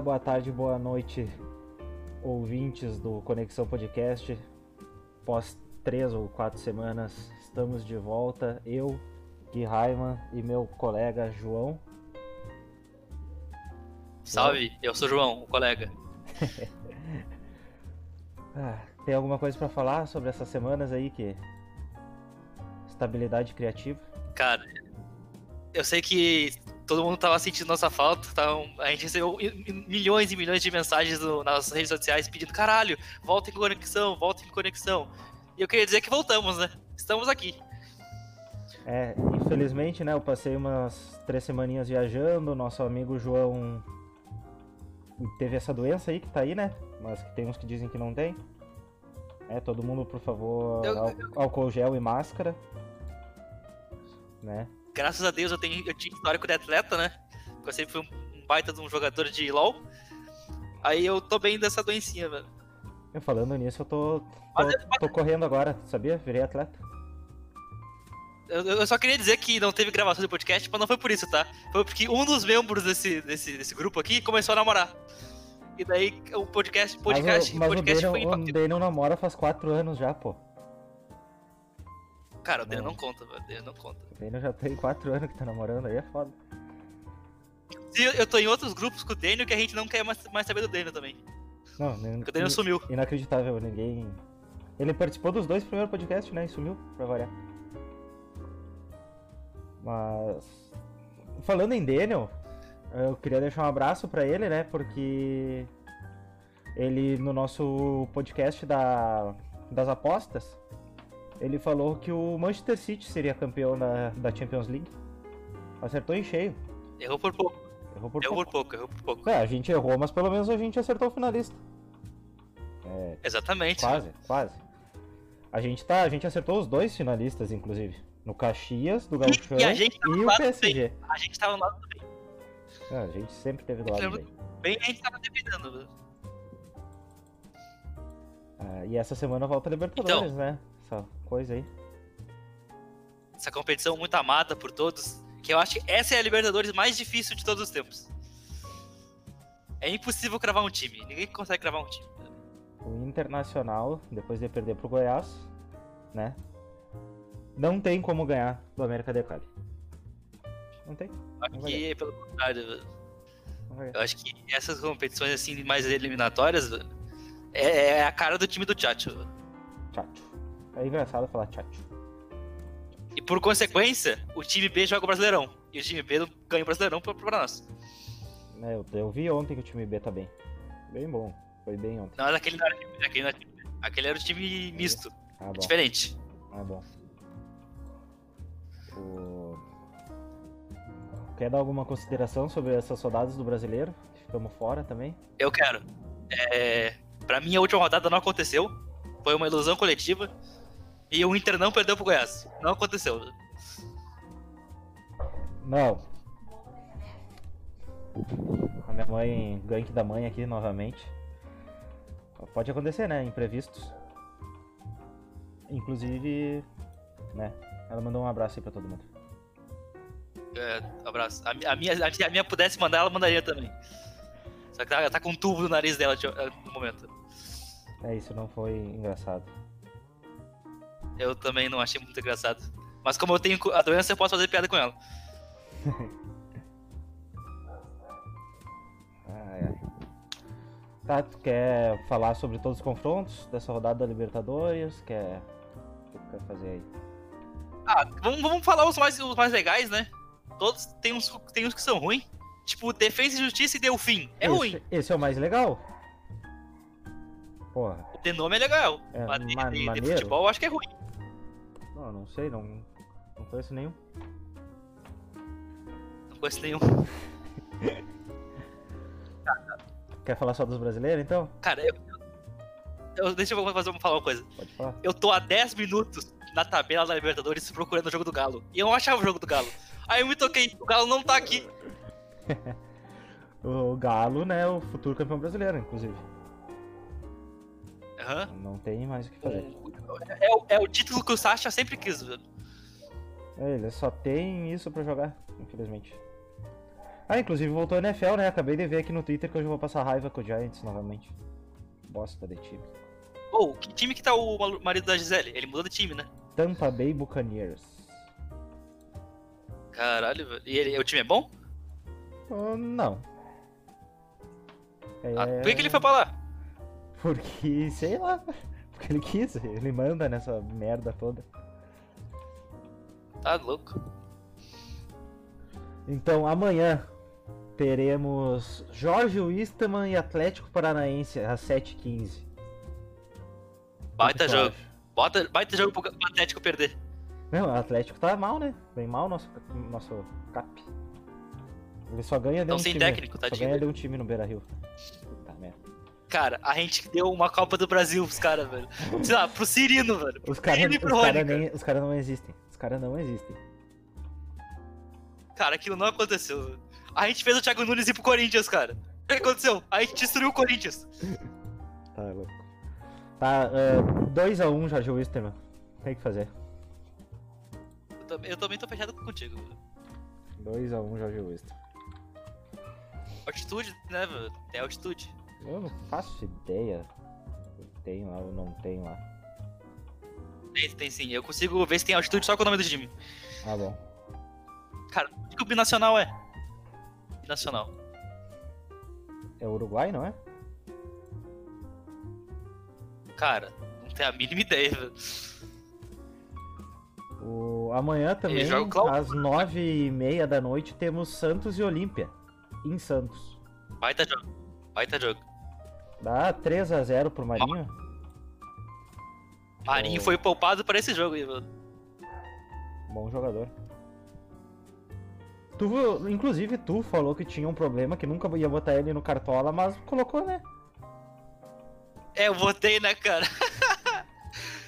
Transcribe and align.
boa 0.00 0.18
tarde, 0.18 0.52
boa 0.52 0.78
noite, 0.78 1.28
ouvintes 2.22 3.00
do 3.00 3.20
Conexão 3.22 3.66
Podcast. 3.66 4.38
Após 5.22 5.58
três 5.82 6.14
ou 6.14 6.28
quatro 6.28 6.58
semanas, 6.58 7.32
estamos 7.40 7.84
de 7.84 7.96
volta. 7.96 8.62
Eu, 8.64 8.98
Gui 9.52 9.64
Raiman 9.64 10.18
e 10.32 10.42
meu 10.42 10.66
colega 10.66 11.32
João. 11.32 11.80
Salve, 14.22 14.72
eu 14.82 14.94
sou 14.94 15.06
o 15.06 15.10
João, 15.10 15.42
o 15.42 15.46
colega. 15.46 15.90
Ah, 18.60 18.76
tem 19.04 19.14
alguma 19.14 19.38
coisa 19.38 19.56
pra 19.56 19.68
falar 19.68 20.06
sobre 20.06 20.28
essas 20.28 20.48
semanas 20.48 20.90
aí 20.90 21.10
que 21.10 21.36
estabilidade 22.88 23.54
criativa? 23.54 24.00
Cara, 24.34 24.64
eu 25.72 25.84
sei 25.84 26.02
que 26.02 26.50
todo 26.88 27.04
mundo 27.04 27.16
tava 27.18 27.38
sentindo 27.38 27.68
nossa 27.68 27.88
falta, 27.90 28.26
então 28.32 28.68
a 28.78 28.90
gente 28.90 29.02
recebeu 29.04 29.36
milhões 29.86 30.32
e 30.32 30.36
milhões 30.36 30.62
de 30.62 30.70
mensagens 30.70 31.20
no- 31.20 31.44
nas 31.44 31.70
redes 31.70 31.88
sociais 31.90 32.28
pedindo 32.28 32.52
caralho, 32.52 32.96
volta 33.22 33.50
em 33.50 33.52
conexão, 33.52 34.16
volta 34.18 34.42
em 34.42 34.48
conexão. 34.48 35.06
E 35.56 35.62
eu 35.62 35.68
queria 35.68 35.84
dizer 35.84 36.00
que 36.00 36.08
voltamos, 36.10 36.56
né? 36.58 36.70
Estamos 36.96 37.28
aqui. 37.28 37.54
É, 38.86 39.14
infelizmente, 39.34 40.02
né, 40.02 40.14
eu 40.14 40.20
passei 40.20 40.56
umas 40.56 41.20
três 41.26 41.44
semaninhas 41.44 41.88
viajando, 41.88 42.54
nosso 42.54 42.82
amigo 42.82 43.18
João 43.18 43.82
teve 45.38 45.56
essa 45.56 45.74
doença 45.74 46.10
aí 46.10 46.20
que 46.20 46.28
tá 46.28 46.40
aí, 46.40 46.54
né? 46.54 46.72
Mas 47.02 47.22
que 47.22 47.30
tem 47.34 47.46
uns 47.46 47.56
que 47.58 47.66
dizem 47.66 47.88
que 47.88 47.98
não 47.98 48.14
tem. 48.14 48.34
É, 49.50 49.60
todo 49.60 49.82
mundo, 49.82 50.04
por 50.06 50.20
favor, 50.20 50.84
Eu- 50.84 50.98
ál- 50.98 51.14
álcool 51.36 51.70
gel 51.70 51.94
e 51.96 52.00
máscara. 52.00 52.54
Né? 54.42 54.66
Graças 54.98 55.24
a 55.24 55.30
Deus 55.30 55.52
eu, 55.52 55.58
tenho, 55.58 55.86
eu 55.86 55.94
tinha 55.94 56.12
histórico 56.12 56.44
de 56.44 56.54
atleta, 56.54 56.96
né? 56.96 57.12
Porque 57.54 57.68
eu 57.68 57.72
sempre 57.72 57.92
fui 57.92 58.00
um, 58.00 58.46
baita 58.48 58.72
de 58.72 58.80
um 58.80 58.88
jogador 58.88 59.30
de 59.30 59.48
LoL. 59.48 59.80
Aí 60.82 61.06
eu 61.06 61.20
tô 61.20 61.38
bem 61.38 61.56
dessa 61.56 61.84
doencinha, 61.84 62.28
velho. 62.28 62.46
Eu 63.14 63.20
falando 63.20 63.56
nisso, 63.56 63.82
eu 63.82 63.86
tô, 63.86 64.20
tô, 64.56 64.98
tô 64.98 65.08
correndo 65.08 65.44
agora, 65.44 65.78
sabia? 65.84 66.18
Virei 66.18 66.42
atleta. 66.42 66.76
Eu, 68.48 68.64
eu 68.64 68.86
só 68.88 68.98
queria 68.98 69.16
dizer 69.16 69.36
que 69.36 69.60
não 69.60 69.70
teve 69.70 69.92
gravação 69.92 70.20
de 70.20 70.26
podcast, 70.26 70.68
mas 70.68 70.80
não 70.80 70.86
foi 70.88 70.98
por 70.98 71.12
isso, 71.12 71.30
tá? 71.30 71.46
Foi 71.70 71.84
porque 71.84 72.08
um 72.08 72.24
dos 72.24 72.44
membros 72.44 72.82
desse, 72.82 73.20
desse, 73.22 73.56
desse 73.56 73.76
grupo 73.76 74.00
aqui 74.00 74.20
começou 74.20 74.54
a 74.54 74.56
namorar. 74.56 74.92
E 75.78 75.84
daí 75.84 76.20
o 76.34 76.44
podcast, 76.44 76.98
podcast, 76.98 77.54
mas 77.54 77.60
mas 77.60 77.68
podcast 77.68 78.04
o 78.04 78.10
foi 78.10 78.18
Daniel, 78.18 78.32
o 78.32 78.34
impactado. 78.34 78.52
Daniel 78.52 78.78
namora 78.80 79.16
faz 79.16 79.36
quatro 79.36 79.70
anos 79.70 79.96
já, 79.96 80.12
pô. 80.12 80.34
Cara, 82.48 82.62
o 82.62 82.66
dele 82.66 82.80
Não. 82.80 82.94
conta, 82.94 83.26
velho. 83.26 83.42
O 83.42 83.46
dele 83.46 83.60
não 83.60 83.74
conta. 83.74 84.00
O 84.10 84.14
Daniel 84.18 84.40
já 84.40 84.52
tem 84.54 84.74
quatro 84.74 85.12
anos 85.12 85.28
que 85.30 85.36
tá 85.36 85.44
namorando, 85.44 85.84
aí 85.84 85.96
é 85.98 86.02
foda. 86.10 86.30
E 87.94 88.02
eu, 88.02 88.26
tô 88.26 88.38
em 88.38 88.46
outros 88.46 88.72
grupos 88.72 89.04
com 89.04 89.12
o 89.12 89.14
Daniel 89.14 89.46
que 89.46 89.52
a 89.52 89.56
gente 89.58 89.76
não 89.76 89.86
quer 89.86 90.02
mais, 90.02 90.18
mais 90.32 90.46
saber 90.46 90.62
do 90.62 90.68
Daniel 90.68 90.90
também. 90.90 91.14
Não, 91.78 91.94
nem- 91.98 92.16
Porque 92.16 92.30
o 92.30 92.32
Daniel 92.32 92.48
sumiu. 92.48 92.80
Inacreditável, 92.88 93.60
ninguém. 93.60 94.10
Ele 94.80 94.94
participou 94.94 95.30
dos 95.30 95.46
dois 95.46 95.62
primeiros 95.62 95.90
podcasts, 95.90 96.32
né? 96.32 96.46
E 96.46 96.48
sumiu, 96.48 96.74
pra 96.96 97.04
variar. 97.04 97.28
Mas. 99.84 100.72
Falando 101.42 101.74
em 101.74 101.84
Daniel, 101.84 102.30
eu 102.94 103.14
queria 103.16 103.42
deixar 103.42 103.64
um 103.64 103.66
abraço 103.68 104.08
pra 104.08 104.24
ele, 104.26 104.48
né? 104.48 104.64
Porque. 104.64 105.66
Ele, 106.76 107.18
no 107.18 107.34
nosso 107.34 108.08
podcast 108.14 108.64
da, 108.64 109.34
das 109.70 109.86
apostas, 109.86 110.56
ele 111.40 111.58
falou 111.58 111.96
que 111.96 112.10
o 112.12 112.38
Manchester 112.38 112.76
City 112.76 113.10
seria 113.10 113.34
campeão 113.34 113.78
da, 113.78 114.10
da 114.10 114.34
Champions 114.34 114.68
League. 114.68 114.90
Acertou 115.80 116.14
em 116.14 116.22
cheio. 116.22 116.54
Errou 116.98 117.18
por 117.18 117.32
pouco. 117.32 117.60
Errou 117.96 118.10
por 118.10 118.24
Errou 118.24 118.36
pouco. 118.36 118.50
por 118.50 118.52
pouco, 118.52 118.74
errou 118.74 118.88
por 118.88 119.02
pouco. 119.02 119.30
É, 119.30 119.36
a 119.36 119.46
gente 119.46 119.70
errou, 119.70 119.96
mas 119.96 120.10
pelo 120.10 120.30
menos 120.30 120.48
a 120.50 120.56
gente 120.56 120.78
acertou 120.78 121.08
o 121.08 121.10
finalista. 121.10 121.54
Exatamente. 123.22 123.80
Quase, 123.80 124.10
quase. 124.26 124.58
A 125.52 125.60
gente 125.60 125.84
tá, 125.84 126.02
a 126.02 126.08
gente 126.08 126.26
acertou 126.26 126.58
os 126.58 126.66
dois 126.66 126.96
finalistas, 126.96 127.50
inclusive. 127.52 127.96
No 128.24 128.34
Caxias, 128.34 129.06
do 129.06 129.18
Gauchão 129.18 129.58
e 129.58 129.64
a 129.64 129.72
gente 129.72 129.98
tava 129.98 130.14
e 130.14 130.18
do 130.18 130.22
o 130.22 130.26
lado 130.26 130.36
PSG. 130.36 130.92
A 131.08 131.18
gente 131.18 131.38
tava 131.38 131.56
lá 131.56 131.70
também. 131.72 132.08
Ah, 132.90 133.02
a 133.02 133.08
gente 133.08 133.32
sempre 133.32 133.64
teve 133.64 133.82
do 133.82 133.92
lado 133.92 134.10
bem. 134.16 134.26
Bem, 134.60 134.78
a 134.80 134.84
gente 134.84 135.00
tava 135.00 135.18
dependendo. 135.18 135.88
Ah, 138.58 138.84
e 138.86 138.96
essa 138.96 139.14
semana 139.14 139.46
volta 139.46 139.68
a 139.68 139.70
Libertadores, 139.70 140.32
né? 140.32 140.58
Essa 140.84 141.04
coisa 141.28 141.54
aí. 141.54 141.64
Essa 143.34 143.50
competição 143.50 143.96
muito 143.96 144.14
amada 144.14 144.56
por 144.56 144.70
todos. 144.70 145.22
Que 145.42 145.54
eu 145.54 145.58
acho 145.58 145.74
que 145.74 145.90
essa 145.90 146.14
é 146.14 146.18
a 146.18 146.22
Libertadores 146.22 146.72
mais 146.72 146.96
difícil 146.96 147.36
de 147.36 147.44
todos 147.44 147.62
os 147.62 147.70
tempos. 147.70 148.08
É 149.80 149.88
impossível 149.88 150.40
cravar 150.40 150.64
um 150.64 150.70
time. 150.70 151.04
Ninguém 151.06 151.26
consegue 151.26 151.60
cravar 151.60 151.82
um 151.82 151.86
time. 151.86 152.08
O 152.80 153.06
Internacional, 153.06 154.00
depois 154.10 154.40
de 154.40 154.48
perder 154.48 154.74
pro 154.74 154.88
Goiás, 154.88 155.48
né? 156.12 156.34
Não 157.56 157.80
tem 157.80 158.00
como 158.00 158.26
ganhar 158.26 158.62
do 158.76 158.82
América 158.82 159.12
de 159.12 159.22
Cali. 159.22 159.42
Não 160.86 160.94
tem. 160.94 161.08
Não 161.08 161.60
Aqui, 161.60 161.94
pelo 161.94 162.12
contrário, 162.12 162.82
eu 163.94 164.00
acho 164.00 164.16
que 164.16 164.34
essas 164.52 164.80
competições 164.80 165.32
assim 165.32 165.62
mais 165.62 165.86
eliminatórias 165.86 166.70
é, 167.52 167.98
é 167.98 168.04
a 168.04 168.12
cara 168.12 168.36
do 168.38 168.46
time 168.46 168.64
do 168.64 168.74
Tchatcho. 168.74 169.10
velho. 169.10 169.28
É 170.78 170.86
engraçado 170.86 171.26
falar 171.28 171.46
tchacho. 171.48 171.84
E 173.16 173.20
por 173.22 173.40
consequência, 173.40 174.18
o 174.34 174.42
time 174.42 174.68
B 174.68 174.86
joga 174.86 175.04
o 175.04 175.06
Brasileirão. 175.06 175.50
E 175.72 175.80
o 175.80 175.82
time 175.82 176.02
B 176.02 176.26
ganha 176.48 176.62
o 176.62 176.64
Brasileirão 176.66 177.00
pra, 177.00 177.12
pra 177.14 177.40
nós. 177.40 177.68
É, 178.62 178.74
eu, 178.74 178.86
eu 178.92 179.10
vi 179.10 179.30
ontem 179.30 179.54
que 179.54 179.60
o 179.60 179.64
time 179.64 179.84
B 179.84 179.98
tá 180.00 180.10
bem. 180.10 180.28
Bem 180.92 181.08
bom. 181.08 181.34
Foi 181.64 181.76
bem 181.76 181.98
ontem. 182.00 182.14
Não, 182.16 182.24
mas 182.26 182.34
aquele 182.36 182.56
não 182.56 182.66
era, 182.66 182.74
time- 182.76 183.06
aquele 183.06 183.22
não 183.22 183.28
era. 183.28 183.38
Aquele 183.82 184.08
era 184.08 184.18
o 184.18 184.22
time 184.22 184.72
misto. 184.72 185.10
Ah. 185.40 185.52
Diferente. 185.58 186.16
Ah, 186.52 186.62
bom. 186.62 186.82
O... 188.96 189.56
Quer 191.36 191.50
dar 191.50 191.58
alguma 191.58 191.84
consideração 191.84 192.48
sobre 192.48 192.74
essas 192.74 193.00
rodadas 193.00 193.36
do 193.36 193.44
brasileiro? 193.44 193.94
Ficamos 194.26 194.52
fora 194.58 194.82
também. 194.82 195.14
Eu 195.38 195.50
quero. 195.52 195.82
É, 196.52 196.94
pra 197.26 197.40
mim, 197.40 197.54
a 197.56 197.60
última 197.60 197.80
rodada 197.80 198.10
não 198.10 198.18
aconteceu. 198.18 198.68
Foi 199.22 199.34
uma 199.34 199.46
ilusão 199.46 199.76
coletiva. 199.76 200.30
E 201.10 201.24
o 201.24 201.34
Inter 201.34 201.58
não 201.58 201.72
perdeu 201.72 201.96
pro 201.96 202.04
Goiás. 202.04 202.46
Não 202.60 202.72
aconteceu. 202.72 203.20
Não. 205.64 205.98
A 208.86 208.92
minha 208.92 209.06
mãe, 209.06 209.62
gank 209.64 209.90
da 209.92 210.02
mãe 210.04 210.26
aqui 210.26 210.44
novamente. 210.46 210.98
Pode 212.54 212.70
acontecer, 212.70 213.08
né? 213.08 213.24
Imprevistos. 213.24 213.92
Inclusive, 215.70 216.64
né? 217.34 217.52
Ela 217.90 218.00
mandou 218.00 218.22
um 218.22 218.26
abraço 218.26 218.58
aí 218.58 218.62
pra 218.62 218.72
todo 218.72 218.88
mundo. 218.88 219.04
É, 220.56 220.82
abraço. 221.04 221.42
A, 221.46 221.50
a 221.50 221.76
minha, 221.76 221.92
a, 221.92 222.26
a 222.26 222.30
minha 222.30 222.44
pudesse 222.44 222.78
mandar, 222.78 222.98
ela 222.98 223.10
mandaria 223.10 223.42
também. 223.42 223.70
Só 224.72 224.84
que 224.84 224.92
ela 224.94 225.10
tá 225.10 225.20
com 225.20 225.30
um 225.30 225.34
tubo 225.34 225.62
no 225.62 225.68
nariz 225.68 225.96
dela 225.96 226.16
de- 226.16 226.26
no 226.64 226.72
momento. 226.72 227.08
É 228.04 228.14
isso, 228.14 228.32
não 228.34 228.48
foi 228.48 228.72
engraçado. 228.76 229.42
Eu 231.18 231.34
também 231.34 231.68
não 231.68 231.80
achei 231.80 232.00
muito 232.00 232.18
engraçado. 232.18 232.62
Mas 233.04 233.16
como 233.16 233.34
eu 233.34 233.38
tenho 233.38 233.58
a 233.72 233.82
doença, 233.82 234.12
eu 234.12 234.16
posso 234.16 234.34
fazer 234.34 234.48
piada 234.48 234.68
com 234.68 234.76
ela. 234.76 234.94
Ai, 239.28 239.60
ai. 239.62 239.78
Tá, 241.06 241.22
tu 241.22 241.38
quer 241.38 242.06
falar 242.06 242.34
sobre 242.34 242.58
todos 242.58 242.78
os 242.78 242.84
confrontos 242.84 243.46
dessa 243.52 243.72
rodada 243.72 244.00
da 244.00 244.06
Libertadores? 244.06 245.02
Quer. 245.06 245.40
O 246.14 246.18
que 246.18 246.24
tu 246.24 246.30
quer 246.30 246.40
fazer 246.46 246.68
aí? 246.68 246.82
Ah, 247.86 248.04
vamos, 248.22 248.42
vamos 248.42 248.64
falar 248.64 248.86
os 248.88 248.96
mais, 248.98 249.18
os 249.18 249.34
mais 249.34 249.52
legais, 249.52 249.88
né? 249.90 250.08
Todos 250.58 250.86
tem 251.00 251.12
uns, 251.12 251.28
tem 251.54 251.66
uns 251.66 251.74
que 251.74 251.80
são 251.82 251.98
ruins. 251.98 252.24
Tipo, 252.66 252.92
Defesa 252.92 253.36
e 253.36 253.44
Justiça 253.44 253.78
e 253.78 253.80
Delfim. 253.80 254.28
É 254.38 254.46
esse, 254.46 254.54
ruim. 254.56 254.82
Esse 254.90 255.12
é 255.12 255.16
o 255.16 255.18
mais 255.18 255.38
legal? 255.38 255.80
Porra, 257.72 258.04
O 258.26 258.32
nome 258.34 258.56
é 258.56 258.58
legal. 258.58 259.00
É, 259.14 259.24
mas 259.24 259.38
de, 259.40 259.46
de- 259.54 260.00
de 260.00 260.08
futebol 260.12 260.42
eu 260.42 260.48
acho 260.48 260.60
que 260.60 260.66
é 260.66 260.68
ruim. 260.68 260.86
Não, 261.98 262.12
não 262.12 262.26
sei, 262.26 262.48
não, 262.50 262.62
não 263.36 263.44
conheço 263.46 263.74
nenhum. 263.74 263.92
Não 266.30 266.36
conheço 266.38 266.60
nenhum. 266.62 266.78
Quer 270.24 270.36
falar 270.36 270.54
só 270.54 270.64
dos 270.64 270.78
brasileiros 270.78 271.22
então? 271.24 271.48
Cara, 271.60 271.80
eu, 271.86 271.94
eu- 273.16 273.34
deixa 273.34 273.54
eu 273.54 273.72
fazer, 273.72 273.98
falar 273.98 274.16
uma 274.16 274.22
coisa. 274.22 274.44
Pode 274.56 274.72
falar. 274.74 274.94
Eu 275.02 275.12
tô 275.14 275.32
há 275.32 275.38
10 275.38 275.74
minutos 275.74 276.34
na 276.54 276.64
tabela 276.64 277.06
da 277.06 277.14
Libertadores 277.14 277.70
procurando 277.70 278.06
o 278.06 278.10
jogo 278.10 278.24
do 278.24 278.32
Galo. 278.32 278.62
E 278.74 278.78
eu 278.78 278.86
não 278.86 278.94
achava 278.94 279.20
o 279.20 279.24
jogo 279.24 279.38
do 279.38 279.46
Galo. 279.46 279.68
Aí 280.06 280.20
eu 280.20 280.26
me 280.26 280.36
toquei, 280.36 280.76
o 280.80 280.84
Galo 280.86 281.06
não 281.06 281.22
tá 281.22 281.36
aqui. 281.36 281.66
O 283.64 283.96
Galo, 283.96 284.44
né, 284.44 284.64
o 284.68 284.80
futuro 284.80 285.16
campeão 285.16 285.36
brasileiro, 285.36 285.78
inclusive. 285.78 286.14
Aham. 288.18 288.46
Não 288.62 288.78
tem 288.78 289.06
mais 289.06 289.26
o 289.26 289.30
que 289.30 289.38
fazer. 289.38 289.76
É, 290.40 290.54
o- 290.54 290.64
é 290.68 290.78
o 290.78 290.88
título 290.88 291.24
que 291.24 291.32
o 291.32 291.36
Sasha 291.36 291.70
sempre 291.70 291.96
quis, 291.96 292.22
velho. 292.22 292.42
É, 293.56 293.74
Ele 293.74 293.90
só 293.90 294.10
tem 294.10 294.72
isso 294.72 294.90
pra 294.90 295.02
jogar, 295.04 295.36
infelizmente. 295.60 296.14
Ah, 297.28 297.38
inclusive 297.38 297.70
voltou 297.72 297.96
a 297.96 298.00
NFL, 298.00 298.36
né? 298.36 298.48
Acabei 298.48 298.76
de 298.76 298.86
ver 298.86 298.98
aqui 298.98 299.12
no 299.12 299.22
Twitter 299.22 299.50
que 299.50 299.56
hoje 299.58 299.64
eu 299.66 299.70
vou 299.70 299.78
passar 299.78 300.02
raiva 300.02 300.30
com 300.30 300.40
o 300.40 300.44
Giants 300.44 300.82
novamente. 300.82 301.30
Bosta 302.04 302.46
de 302.46 302.56
time. 302.56 302.82
Ô, 303.52 303.74
que 303.74 303.92
time 303.92 304.14
que 304.14 304.22
tá 304.22 304.34
o 304.34 304.80
marido 304.82 305.04
da 305.04 305.16
Gisele? 305.16 305.52
Ele 305.54 305.66
mudou 305.66 305.82
de 305.82 305.90
time, 305.90 306.14
né? 306.14 306.26
Tampa 306.56 306.90
Bay 306.90 307.12
Buccaneers. 307.12 307.82
Caralho, 309.92 310.46
velho. 310.48 310.62
E 310.64 310.78
ele, 310.78 310.98
o 310.98 311.04
time 311.04 311.20
é 311.20 311.24
bom? 311.24 311.50
Oh, 312.50 312.76
não. 312.76 313.20
É... 315.22 315.34
Ah, 315.36 315.46
por 315.46 315.62
que, 315.64 315.74
que 315.74 315.80
ele 315.82 315.90
foi 315.90 316.00
pra 316.00 316.12
lá? 316.12 316.37
Porque, 317.22 317.90
sei 317.90 318.18
lá. 318.18 318.38
Porque 318.92 319.12
ele 319.12 319.20
quis. 319.20 319.56
Ele 319.56 319.92
manda 319.92 320.28
nessa 320.28 320.60
merda 320.60 321.12
toda. 321.12 321.44
Tá 323.42 323.54
louco. 323.56 324.00
Então, 326.08 326.46
amanhã 326.46 327.06
teremos 327.76 328.84
Jorge 328.90 329.38
Wisterman 329.38 330.10
e 330.10 330.16
Atlético 330.16 330.68
Paranaense 330.70 331.38
às 331.38 331.60
7h15. 331.60 332.42
Baita 334.16 334.46
O 334.46 334.48
jogo. 334.48 334.74
Bota, 335.14 335.48
baita 335.48 335.76
jogo 335.76 335.92
pro 335.92 336.10
Atlético 336.26 336.60
perder. 336.60 336.96
Não, 337.52 337.68
o 337.68 337.74
Atlético 337.74 338.18
tá 338.18 338.36
mal, 338.36 338.58
né? 338.58 338.74
Bem 338.96 339.06
mal 339.06 339.28
nosso, 339.28 339.48
nosso 339.90 340.24
cap. 340.52 340.68
Ele 342.12 342.22
só 342.22 342.38
ganha 342.38 342.62
de 342.62 342.68
Tão 342.68 342.76
um 342.76 342.78
sem 342.78 342.92
time. 342.92 343.04
técnico, 343.04 343.36
só 343.36 343.48
tadinho 343.48 343.68
ganha 343.68 343.80
de 343.80 343.86
um 343.86 343.92
time 343.92 344.16
no 344.18 344.24
Beira 344.24 344.44
Rio. 344.44 344.62
Cara, 346.28 346.58
a 346.62 346.74
gente 346.74 347.08
deu 347.10 347.30
uma 347.30 347.48
Copa 347.50 347.76
do 347.78 347.86
Brasil 347.86 348.24
pros 348.24 348.38
caras, 348.38 348.68
velho. 348.68 348.88
Sei 349.22 349.34
lá, 349.34 349.48
pro 349.48 349.64
Cirino, 349.64 350.18
velho. 350.18 350.42
Os 350.46 350.58
caras 350.60 350.80
cara 350.80 351.44
nem- 351.44 351.70
os 351.70 351.82
cara 351.82 352.00
não 352.00 352.14
existem. 352.14 352.54
Os 352.70 352.76
caras 352.76 353.00
não 353.00 353.18
existem. 353.18 353.56
Cara, 355.56 355.74
aquilo 355.76 355.96
não 355.96 356.06
aconteceu. 356.06 356.62
velho. 356.64 356.80
A 357.14 357.26
gente 357.28 357.42
fez 357.42 357.56
o 357.56 357.62
Thiago 357.62 357.84
Nunes 357.84 358.06
ir 358.08 358.14
pro 358.14 358.22
Corinthians, 358.22 358.68
cara. 358.68 358.96
O 359.24 359.26
que 359.26 359.34
aconteceu? 359.34 359.82
A 359.90 360.00
gente 360.00 360.14
destruiu 360.14 360.48
o 360.48 360.52
Corinthians. 360.52 361.06
Tá 362.14 362.22
louco. 362.22 362.52
Tá, 363.38 363.70
2x1 364.34 364.88
Jorge 364.88 365.10
Wisterman. 365.10 365.54
Tem 366.04 366.14
que 366.14 366.20
fazer. 366.22 366.48
Eu 368.10 368.26
também, 368.26 368.50
eu 368.50 368.56
também 368.56 368.78
tô 368.78 368.86
fechado 368.86 369.12
contigo. 369.14 369.56
velho. 369.56 369.78
2x1 370.64 371.18
Jorge 371.18 371.40
Wisterman. 371.40 371.78
Altitude, 373.46 373.96
né, 374.10 374.26
velho? 374.26 374.50
Tem 374.70 374.80
altitude. 374.80 375.32
Eu 375.64 375.80
não 375.80 375.90
faço 376.08 376.44
ideia. 376.44 377.06
Tem 378.04 378.24
lá 378.24 378.38
ou 378.38 378.52
não 378.52 378.72
tem 378.82 379.02
lá. 379.02 379.16
Tem, 380.72 380.90
tem 380.90 381.10
sim. 381.10 381.30
Eu 381.32 381.42
consigo 381.42 381.84
ver 381.84 381.98
se 381.98 382.04
tem 382.04 382.14
altitude 382.14 382.46
só 382.46 382.56
com 382.56 382.62
o 382.62 382.64
nome 382.64 382.76
do 382.76 382.84
time. 382.84 383.10
Ah, 383.66 383.76
bom. 383.76 383.96
Cara, 385.10 385.30
o 385.52 385.56
que 385.56 385.62
o 385.62 385.66
binacional 385.66 386.18
é? 386.18 386.32
Binacional. 387.42 387.92
É 389.60 389.66
Uruguai, 389.66 390.12
não 390.12 390.24
é? 390.24 390.32
Cara, 393.36 393.72
não 394.02 394.10
tenho 394.10 394.28
a 394.28 394.32
mínima 394.32 394.60
ideia, 394.60 394.90
velho. 394.90 395.12
O... 397.40 397.90
Amanhã 397.92 398.34
também, 398.34 398.64
joga 398.64 398.82
o 398.82 398.88
Cláudio. 398.88 399.14
às 399.14 399.28
9h30 399.28 400.46
da 400.46 400.60
noite, 400.60 400.94
temos 400.94 401.28
Santos 401.28 401.78
e 401.78 401.82
Olímpia. 401.82 402.28
Em 402.84 402.98
Santos. 402.98 403.58
Baita 404.00 404.24
jogo. 404.28 404.46
Baita 404.92 405.18
jogo. 405.20 405.47
Dá 406.20 406.52
3x0 406.52 407.30
pro 407.30 407.46
Marinho. 407.46 407.88
Marinho 409.86 410.20
Oh. 410.20 410.24
foi 410.24 410.36
poupado 410.36 410.84
para 410.84 410.98
esse 410.98 411.14
jogo 411.14 411.34
aí, 411.34 411.44
velho. 411.44 411.64
Bom 413.10 413.30
jogador. 413.30 413.68
Tu, 415.78 416.28
inclusive, 416.28 416.76
tu 416.76 417.02
falou 417.02 417.34
que 417.34 417.44
tinha 417.44 417.68
um 417.68 417.74
problema, 417.74 418.16
que 418.16 418.26
nunca 418.26 418.48
ia 418.58 418.68
botar 418.68 418.94
ele 418.96 419.12
no 419.12 419.22
cartola, 419.22 419.70
mas 419.70 419.96
colocou, 420.04 420.44
né? 420.44 420.60
É, 422.34 422.48
eu 422.48 422.54
botei, 422.54 422.98
né, 423.00 423.14
cara? 423.14 423.46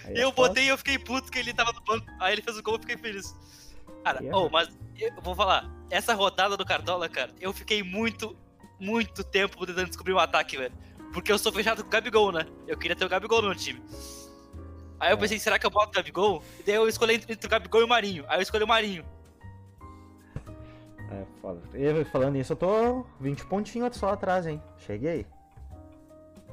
Aí 0.04 0.16
é 0.16 0.24
Eu 0.24 0.32
botei 0.32 0.64
e 0.64 0.68
eu 0.68 0.78
fiquei 0.78 0.98
puto 0.98 1.30
que 1.30 1.38
ele 1.38 1.54
tava 1.54 1.72
no 1.72 1.80
banco. 1.82 2.06
Aí 2.18 2.32
ele 2.32 2.42
fez 2.42 2.58
o 2.58 2.62
gol 2.62 2.76
e 2.76 2.80
fiquei 2.80 2.96
feliz. 2.96 3.34
Cara, 4.04 4.20
oh, 4.32 4.48
mas 4.48 4.68
eu 4.98 5.12
vou 5.22 5.34
falar, 5.34 5.70
essa 5.90 6.14
rodada 6.14 6.56
do 6.56 6.64
Cartola, 6.64 7.08
cara, 7.08 7.32
eu 7.40 7.52
fiquei 7.52 7.82
muito, 7.82 8.36
muito 8.78 9.22
tempo 9.22 9.64
tentando 9.66 9.88
descobrir 9.88 10.12
um 10.12 10.18
ataque, 10.18 10.56
velho. 10.56 10.74
Porque 11.12 11.32
eu 11.32 11.38
sou 11.38 11.52
fechado 11.52 11.82
com 11.82 11.88
o 11.88 11.90
Gabigol, 11.90 12.32
né? 12.32 12.46
Eu 12.66 12.76
queria 12.78 12.94
ter 12.96 13.04
o 13.04 13.08
Gabigol 13.08 13.42
no 13.42 13.48
meu 13.48 13.56
time. 13.56 13.82
Aí 14.98 15.10
eu 15.12 15.16
É. 15.16 15.20
pensei, 15.20 15.38
será 15.38 15.58
que 15.58 15.66
eu 15.66 15.70
boto 15.70 15.88
o 15.88 15.92
Gabigol? 15.92 16.42
E 16.60 16.62
daí 16.62 16.74
eu 16.76 16.88
escolhi 16.88 17.14
entre 17.14 17.32
entre 17.32 17.46
o 17.46 17.50
Gabigol 17.50 17.80
e 17.80 17.84
o 17.84 17.88
Marinho. 17.88 18.24
Aí 18.28 18.38
eu 18.38 18.42
escolhi 18.42 18.64
o 18.64 18.68
Marinho. 18.68 19.04
É, 21.10 21.24
foda. 21.40 21.60
E 21.74 22.04
falando 22.04 22.34
nisso, 22.34 22.52
eu 22.52 22.56
tô 22.56 23.04
20 23.18 23.44
pontinhos 23.46 23.96
só 23.96 24.10
atrás, 24.10 24.46
hein? 24.46 24.62
Cheguei. 24.86 25.26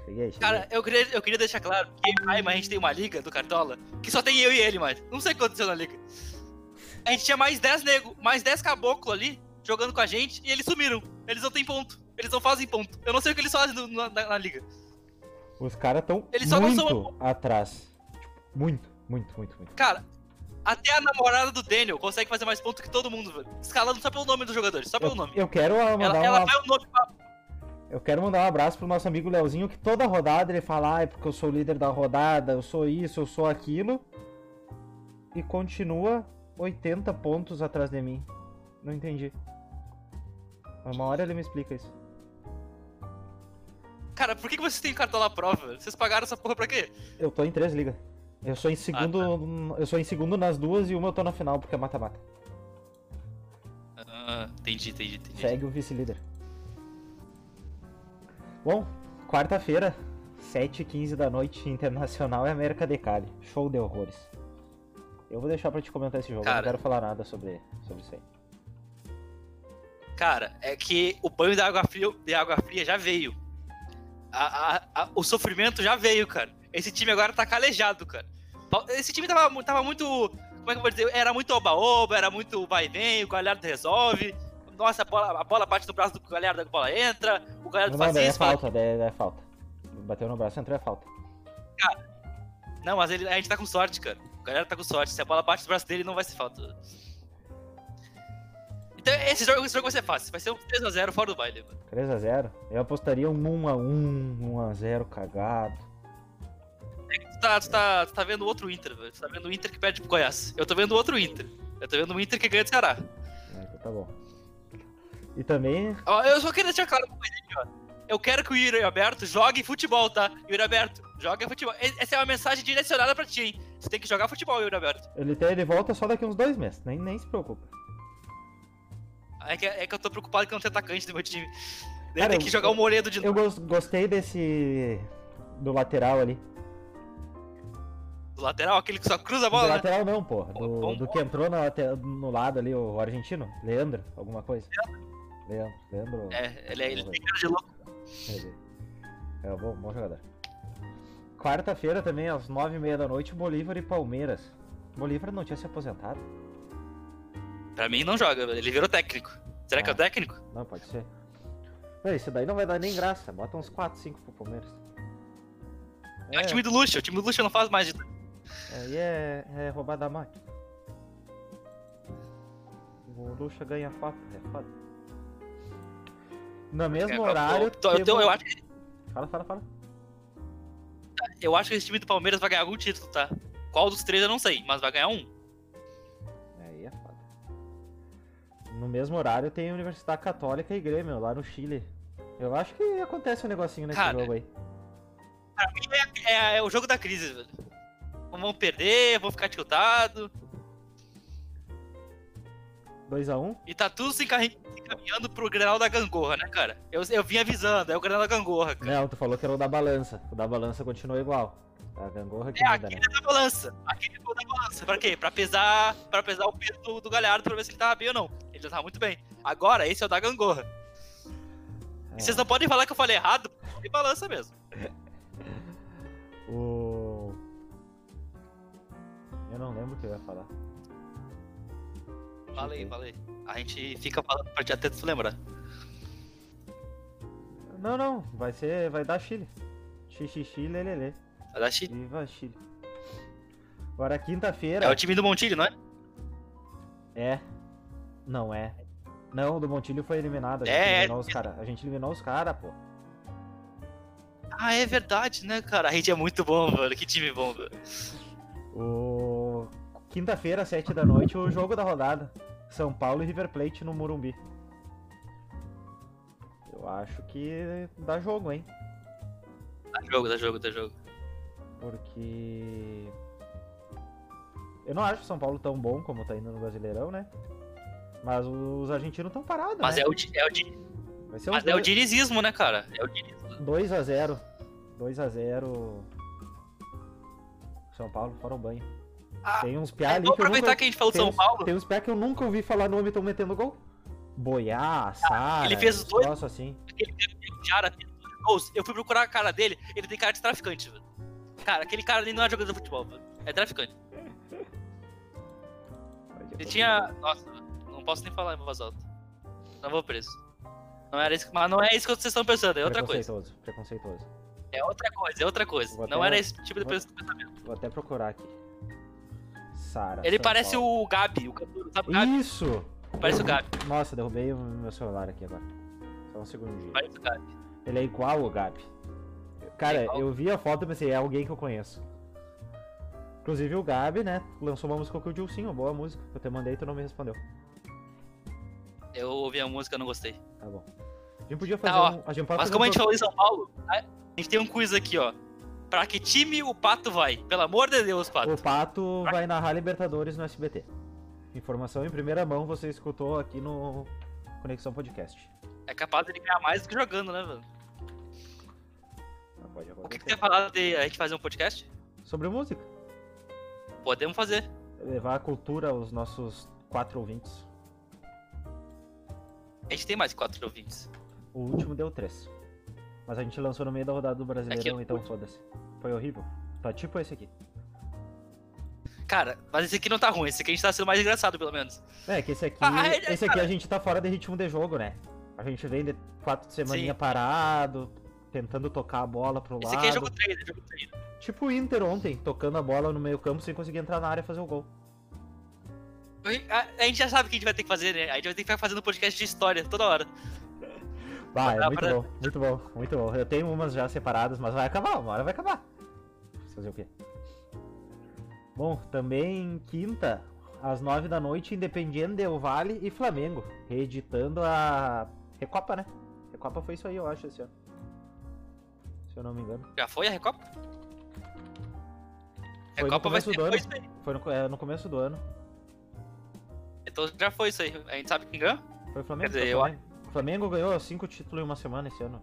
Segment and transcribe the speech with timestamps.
[0.06, 0.40] Cheguei, cheguei.
[0.40, 3.22] Cara, eu queria, eu queria deixar claro que ai, mas a gente tem uma liga
[3.22, 5.76] do Cartola que só tem eu e ele, mas não sei o que aconteceu na
[5.76, 5.94] liga.
[7.06, 10.50] A gente tinha mais 10 nego, mais 10 caboclo ali jogando com a gente e
[10.52, 11.04] eles sumiram.
[11.28, 12.00] Eles não têm ponto.
[12.18, 13.00] Eles não fazem ponto.
[13.06, 14.64] Eu não sei o que eles fazem no- na, na- na liga.
[15.60, 17.94] Os caras tão Eles só não muito são- atrás.
[18.14, 19.74] Tipo, muito, muito, muito, muito.
[19.74, 20.04] Cara,
[20.66, 23.48] até a namorada do Daniel consegue fazer mais ponto que todo mundo, velho.
[23.62, 25.32] Escalando só pelo nome dos jogadores, só pelo Eu, nome.
[25.36, 27.08] eu quero ah, mandar Ela, ela uma- vai o nome pra...
[27.90, 31.02] Eu quero mandar um abraço pro nosso amigo Leozinho, que toda rodada ele fala, ah,
[31.04, 34.02] é porque eu sou o líder da rodada, eu sou isso, eu sou aquilo.
[35.34, 36.26] E continua
[36.58, 38.22] 80 pontos atrás de mim.
[38.84, 39.32] Não entendi.
[40.84, 41.90] Uma hora ele me explica isso.
[44.18, 45.80] Cara, por que, que vocês têm Cartola Pro, velho?
[45.80, 46.92] Vocês pagaram essa porra pra quê?
[47.20, 47.94] Eu tô em três ligas.
[48.44, 49.20] Eu sou em segundo.
[49.20, 49.80] tá.
[49.80, 52.20] Eu sou em segundo nas duas e uma eu tô na final, porque é mata-mata.
[53.96, 55.40] Ah, entendi, entendi, entendi.
[55.40, 56.20] Segue o vice-líder.
[58.66, 58.88] Bom,
[59.28, 59.96] quarta-feira,
[60.52, 63.32] 7h15 da noite, Internacional e América de Cali.
[63.54, 64.16] Show de horrores.
[65.30, 66.58] Eu vou deixar pra te comentar esse jogo, eu Cara.
[66.58, 68.22] não quero falar nada sobre, sobre isso aí.
[70.16, 73.46] Cara, é que o banho de água fria, de água fria já veio.
[74.38, 76.50] A- a- a- o sofrimento já veio, cara.
[76.72, 78.26] Esse time agora tá calejado, cara.
[78.90, 80.06] Esse time tava, tava muito.
[80.30, 81.10] Como é que eu vou dizer?
[81.14, 84.36] Era muito oba-oba, era muito vai e vem, o Galhardo resolve.
[84.78, 87.42] Nossa, a bola, a bola bate no braço do Galhardo, a bola entra.
[87.64, 88.38] O Galhardo Não, não, faz daí é isso.
[88.38, 89.42] fala- falta, daí é falta.
[90.04, 91.08] Bateu no braço, entrou é falta.
[92.84, 94.18] Não, mas ele, a gente tá com sorte, cara.
[94.40, 95.12] O Galhardo tá com sorte.
[95.12, 96.62] Se a bola bate no braço dele, não vai ser falta.
[99.08, 100.32] Então, esse jogo, esse jogo vai ser fácil.
[100.32, 101.80] Vai ser um 3x0 fora do baile, mano.
[101.92, 102.52] 3x0.
[102.72, 105.78] Eu apostaria um 1x1, 1x0 cagado.
[107.08, 109.12] Tu tá, tu, tá, tu tá vendo outro Inter, velho.
[109.12, 110.54] Tu tá vendo o Inter que perde pro Goiás.
[110.58, 111.46] Eu tô vendo outro Inter.
[111.80, 112.98] Eu tô vendo o Inter que ganha do Ceará.
[113.00, 114.08] Ah, Então tá bom.
[115.38, 117.88] E também, Ó, Eu só queria deixar claro uma coisa aqui, ó.
[118.10, 120.32] Eu quero que o Yuri Aberto jogue futebol, tá?
[120.50, 121.76] Yuri Aberto, joga futebol.
[121.80, 123.62] Essa é uma mensagem direcionada pra ti, hein?
[123.80, 125.08] Você tem que jogar futebol, Yuri Aberto.
[125.16, 127.68] ele, tem, ele volta só daqui uns dois meses, nem, nem se preocupa.
[129.48, 131.48] É que, é que eu tô preocupado que não tem atacante do meu time.
[132.16, 133.44] Cara, tem que eu- jogar o Moredo de Eu novo.
[133.44, 135.00] gos- gostei desse.
[135.60, 136.38] do lateral ali.
[138.36, 139.74] Do lateral, aquele que só cruza a Do bola, né?
[139.76, 140.54] lateral não, porra.
[140.54, 141.12] Pô, Do, bom, do bom.
[141.12, 141.62] que entrou na
[142.04, 143.52] no lado ali, o argentino.
[143.64, 144.68] Leandro, alguma coisa.
[145.50, 146.28] Lembro, lembro.
[146.32, 147.70] É, ele, é, ele tem cara de louco.
[148.30, 148.54] Ele
[149.44, 150.20] é um bom, bom jogador.
[151.40, 154.52] Quarta-feira também, às nove e meia da noite, Bolívar e Palmeiras.
[154.96, 156.20] Bolívar não tinha se aposentado?
[157.78, 159.30] Pra mim não joga, ele virou técnico.
[159.68, 159.98] Será que é o Ah.
[159.98, 160.34] técnico?
[160.52, 161.06] Não, pode ser.
[162.04, 163.32] Não, isso daí não vai dar nem graça.
[163.32, 164.68] Bota uns 4, 5 pro Palmeiras.
[166.32, 167.94] É, o time do Lucha, o time do Lucha não faz mais de.
[168.74, 170.44] Aí é, é roubar da máquina.
[173.16, 174.66] O Lucha ganha foto, é foda.
[176.74, 177.66] No mesmo horário.
[177.66, 178.64] eu, tô- eu, eu acho, que-
[179.14, 179.62] Fala, fala, fala.
[181.42, 183.30] eu acho que esse time do Palmeiras vai ganhar algum título, tá?
[183.72, 185.37] Qual dos três eu não sei, mas vai ganhar um.
[188.88, 191.84] No mesmo horário tem Universidade Católica e Grêmio, lá no Chile.
[192.40, 194.46] Eu acho que acontece um negocinho nesse Cara, jogo aí.
[195.54, 195.82] Pra mim
[196.26, 197.48] é, é- é o jogo da crise, velho.
[198.32, 200.32] Vão perder, vão ficar tiltados.
[203.10, 203.58] 2x1?
[203.68, 206.78] E tá tudo se encaminhando pro Grenal da Gangorra, né, cara?
[206.90, 209.02] Eu, eu vim avisando, é o Grenal da Gangorra, cara.
[209.02, 210.22] Não, tu falou que era o da balança.
[210.32, 211.58] O da balança continua igual.
[211.98, 212.76] A gangorra que É, né?
[212.76, 213.76] aquele é da balança.
[213.88, 214.86] Aquele é o da balança.
[214.86, 215.18] Pra quê?
[215.18, 218.10] Pra pesar, pra pesar o peso do, do Galhardo pra ver se ele tava bem
[218.10, 218.30] ou não.
[218.58, 219.18] Ele já tava muito bem.
[219.44, 220.66] Agora, esse é o da Gangorra.
[222.14, 222.18] É.
[222.18, 224.54] E vocês não podem falar que eu falei errado, porque balança mesmo.
[226.50, 227.34] O.
[229.52, 230.46] Eu não lembro o que eu ia falar.
[232.56, 233.16] Falei, Deixa eu falei.
[233.46, 235.38] A gente fica falando pra te até tu lembrar.
[237.78, 238.90] Não, não, vai ser.
[238.90, 239.48] Vai dar Chile.
[240.10, 241.14] Xixi, lelele.
[241.52, 241.94] Vai dar Chile.
[241.94, 242.58] Viva Chile.
[243.94, 244.86] Agora quinta-feira.
[244.86, 245.74] É o time do Montilho, não é?
[247.16, 247.40] É.
[248.28, 248.76] Não é.
[249.34, 250.64] Não, o do Montilho foi eliminado.
[250.64, 251.22] A gente É, eliminou é.
[251.22, 251.56] os cara.
[251.58, 252.70] A gente eliminou os caras, pô.
[254.52, 255.90] Ah, é verdade, né, cara?
[255.90, 256.96] A gente é muito bom, velho.
[256.96, 257.72] Que time bom, velho.
[258.76, 259.68] O.
[260.10, 262.32] Quinta-feira, sete da noite, o jogo da rodada.
[262.70, 264.36] São Paulo e River Plate no Morumbi.
[266.74, 268.66] Eu acho que dá jogo, hein?
[269.92, 270.94] Dá jogo, dá jogo, dá jogo.
[271.80, 273.08] Porque.
[274.86, 277.28] Eu não acho o São Paulo tão bom como tá indo no Brasileirão, né?
[278.24, 280.02] Mas os argentinos estão parados, Mas né?
[280.02, 282.86] é o, é o, Vai ser mas é o dinizismo, né, cara?
[282.98, 283.50] É o dinizismo.
[283.66, 284.40] 2x0.
[285.00, 286.02] 2x0.
[287.96, 288.84] São Paulo, fora o banho.
[289.44, 290.76] Ah, Tem uns piá É, ali vamos aproveitar nunca...
[290.78, 291.64] que a gente falou de São Paulo.
[291.64, 293.78] Tem uns piá que eu nunca ouvi falar nome estão metendo gol.
[294.36, 296.76] Boiá, Sara, ele fez os dois- negócio assim.
[298.44, 298.72] Gols.
[298.76, 301.04] Eu fui procurar a cara dele, ele tem cara de traficante, velho.
[301.66, 303.22] Cara, aquele cara ali não é jogador de futebol, velho.
[303.46, 303.96] É traficante.
[306.54, 307.14] Ele tinha.
[307.20, 307.46] Nossa,
[308.08, 308.98] posso nem falar em voz alta.
[309.84, 310.30] Não vou preso.
[311.12, 313.32] Não era isso, mas não é isso que vocês estão pensando, é outra coisa.
[313.34, 314.26] Preconceituoso, preconceituoso.
[314.72, 315.96] É outra coisa, é outra coisa.
[315.96, 317.62] Vou Não até- era esse tipo de vou- pensamento.
[317.66, 318.44] Vou até procurar aqui.
[319.76, 320.22] Sara.
[320.26, 321.04] Ele São parece Paulo.
[321.04, 322.40] o Gabi, o cantor, sabe Gabi?
[322.40, 322.86] Isso!
[323.22, 325.62] Parece o Gabi, Nossa, derrubei o meu celular aqui agora.
[326.34, 326.92] Só um segundinho.
[326.92, 327.58] parece o Gabi.
[327.86, 328.84] Ele é igual o Gabi.
[329.78, 332.04] Cara, É eu vi a foto e pensei, é alguém que eu conheço.
[333.42, 336.22] Inclusive o Gabi, né, lançou uma música com o Dilcinho, uma boa música.
[336.34, 337.34] Eu te mandei e tu não me respondeu.
[339.18, 340.34] Eu ouvi a música e não gostei.
[340.60, 340.84] Tá bom.
[341.40, 342.24] A gente podia fazer Tá, um...
[342.26, 344.04] A gente pode Mas fazer como um a gente falou em São Paulo, a
[344.38, 345.34] gente tem um quiz aqui, ó.
[345.90, 347.38] Pra que time o Pato vai?
[347.38, 348.52] Pelo amor de Deus, Pato.
[348.52, 350.84] O Pato vai narrar Libertadores no SBT.
[351.56, 354.06] Informação em primeira mão você escutou aqui no
[354.62, 355.50] Conexão Podcast.
[355.88, 357.62] É capaz de ele ganhar mais do que jogando, né, velho?
[359.62, 361.90] Não pode O que, que tu ia falar de a gente fazer um podcast?
[362.24, 362.84] Sobre música.
[364.04, 364.70] Podemos fazer.
[365.00, 367.67] Levar a cultura aos nossos quatro ouvintes.
[369.90, 371.10] A gente tem mais quatro ouvintes.
[371.54, 372.50] O último deu três.
[373.26, 375.60] Mas a gente lançou no meio da rodada do Brasileirão, então foda-se.
[376.02, 376.44] Foi horrível.
[376.82, 377.50] Tá tipo esse aqui.
[379.28, 380.48] Cara, mas esse aqui não tá ruim.
[380.48, 382.02] Esse aqui a gente tá sendo mais engraçado, pelo menos.
[382.28, 382.78] É, que esse aqui.
[382.80, 383.64] Ah, é, esse aqui cara.
[383.64, 385.16] a gente tá fora de ritmo de jogo, né?
[385.58, 387.20] A gente vem de quatro semaninha Sim.
[387.20, 388.10] parado,
[388.52, 389.98] tentando tocar a bola pro Esse lado.
[389.98, 391.10] aqui é jogo 3, é jogo 3.
[391.40, 394.42] Tipo o Inter ontem, tocando a bola no meio campo sem conseguir entrar na área
[394.42, 394.86] e fazer o gol.
[396.70, 398.30] A, a gente já sabe o que a gente vai ter que fazer, né?
[398.32, 400.26] A gente vai ter que ficar fazendo podcast de história toda hora.
[401.54, 403.36] Vai, é muito pra- bom, muito bom, muito bom.
[403.36, 405.84] Eu tenho umas já separadas, mas vai acabar, uma hora vai acabar.
[406.76, 407.08] Fazer o quê?
[408.76, 410.42] Bom, também quinta,
[410.84, 415.28] às nove da noite, Independiente Del Vale e Flamengo, reeditando a
[415.60, 416.06] Recopa, né?
[416.52, 417.72] Recopa foi isso aí, eu acho, esse ano.
[419.34, 419.84] Se eu não me engano.
[419.98, 420.60] Já foi a Recopa?
[420.64, 423.76] Foi no Recopa vai começo ser do ano.
[423.94, 424.04] aí.
[424.24, 425.40] Foi no, é, no começo do ano.
[427.18, 427.94] Então já foi isso aí.
[428.08, 428.78] A gente sabe quem ganhou?
[429.12, 429.50] Foi o Flamengo.
[429.52, 429.82] Quer dizer, eu-.
[429.82, 432.40] O Flamengo ganhou cinco títulos em uma semana esse ano.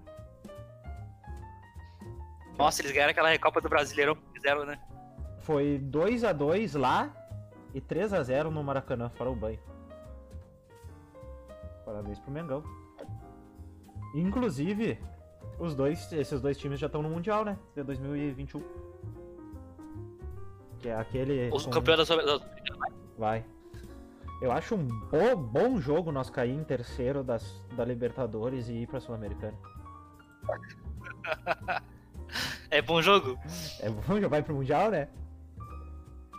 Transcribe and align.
Nossa, 2.58 2.82
eles 2.82 2.90
ganharam 2.92 3.10
aquela 3.12 3.28
Recopa 3.28 3.60
do 3.60 3.68
Brasileirão 3.68 4.16
que 4.16 4.22
fizeram, 4.32 4.64
né? 4.64 4.80
Foi 5.40 5.78
2 5.78 6.24
a 6.24 6.32
2 6.32 6.74
lá 6.74 7.12
e 7.72 7.80
3 7.80 8.12
a 8.12 8.22
0 8.22 8.50
no 8.50 8.62
Maracanã, 8.64 9.08
fora 9.10 9.30
o 9.30 9.36
banho. 9.36 9.58
Parabéns 11.84 12.18
pro 12.18 12.30
Mengão. 12.32 12.62
Inclusive, 14.14 14.98
os 15.58 15.74
dois, 15.74 16.10
esses 16.12 16.40
dois 16.40 16.56
times 16.56 16.80
já 16.80 16.86
estão 16.86 17.02
no 17.02 17.10
Mundial, 17.10 17.44
né? 17.44 17.58
De 17.76 17.82
2021. 17.82 18.62
Que 20.78 20.88
é 20.88 20.96
aquele. 20.96 21.50
Os 21.52 21.64
com- 21.66 21.72
campeões 21.72 21.98
da 21.98 22.06
Sul- 22.06 22.24
da 22.24 22.40
Vai. 23.18 23.44
Eu 24.44 24.52
acho 24.52 24.74
um 24.74 24.86
bo- 24.86 25.36
bom 25.36 25.80
jogo 25.80 26.12
nós 26.12 26.28
cair 26.28 26.50
em 26.50 26.62
terceiro 26.62 27.24
das, 27.24 27.42
da 27.74 27.82
Libertadores 27.82 28.68
e 28.68 28.74
ir 28.74 28.86
pra 28.86 29.00
Sul-Americana. 29.00 29.56
É 32.70 32.82
bom 32.82 33.00
jogo? 33.00 33.38
É 33.80 33.88
bom 33.88 34.20
já 34.20 34.28
vai 34.28 34.42
pro 34.42 34.54
Mundial, 34.54 34.90
né? 34.90 35.08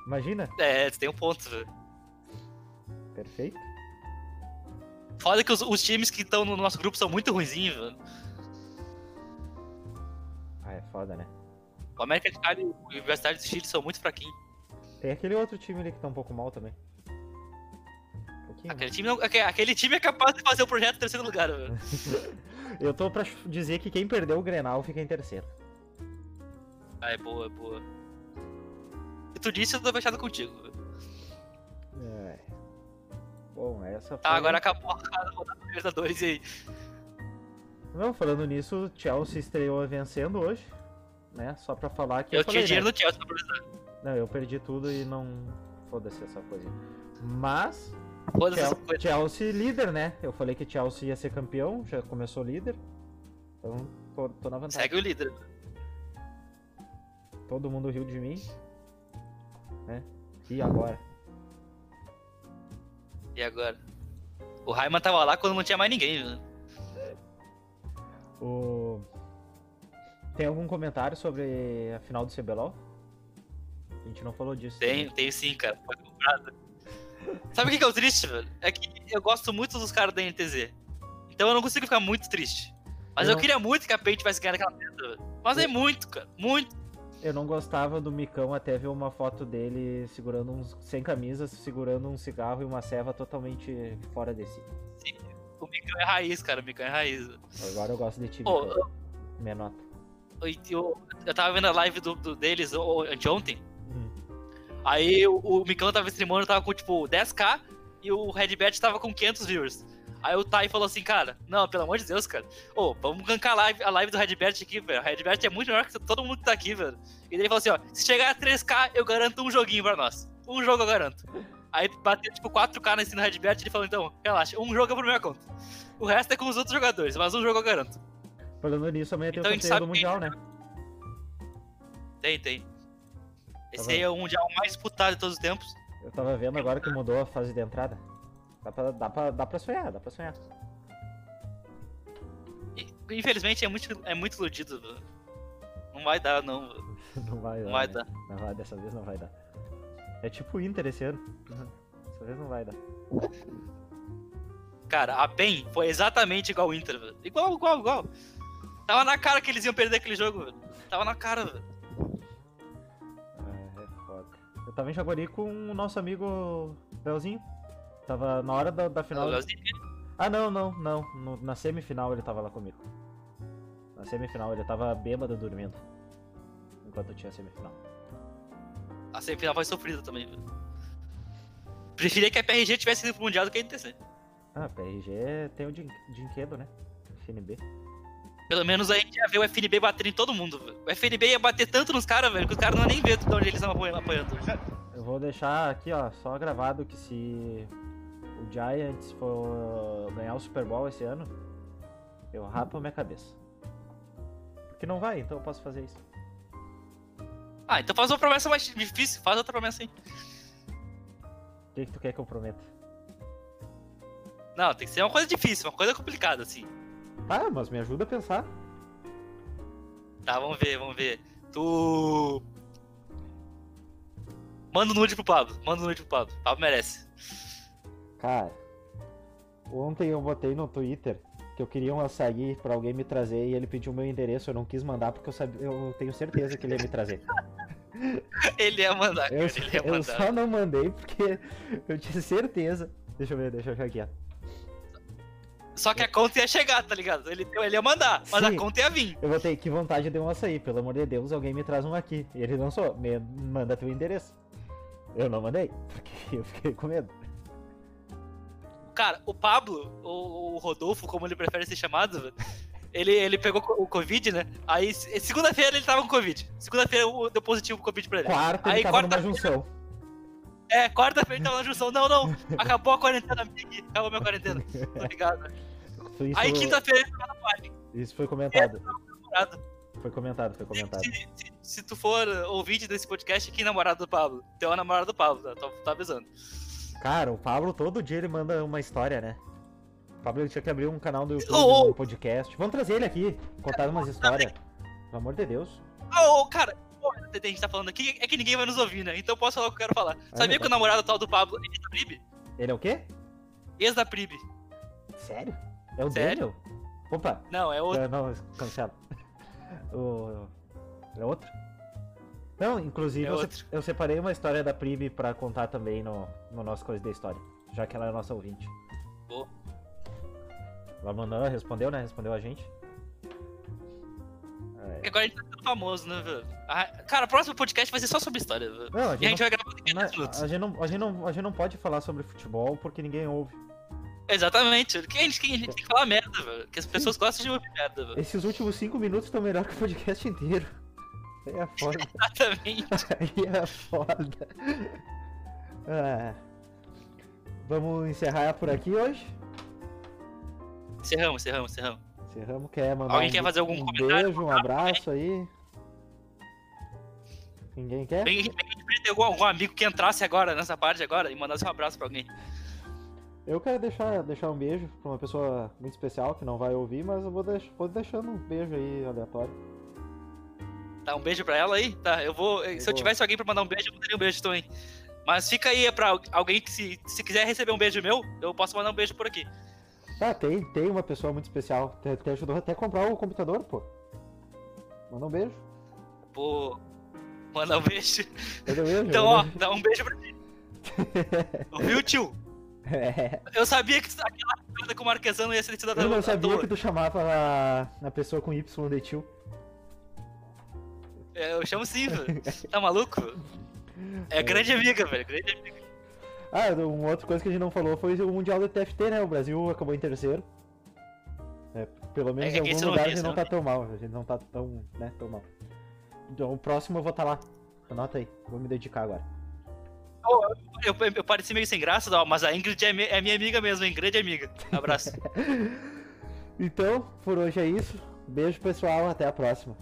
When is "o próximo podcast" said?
327.25-327.91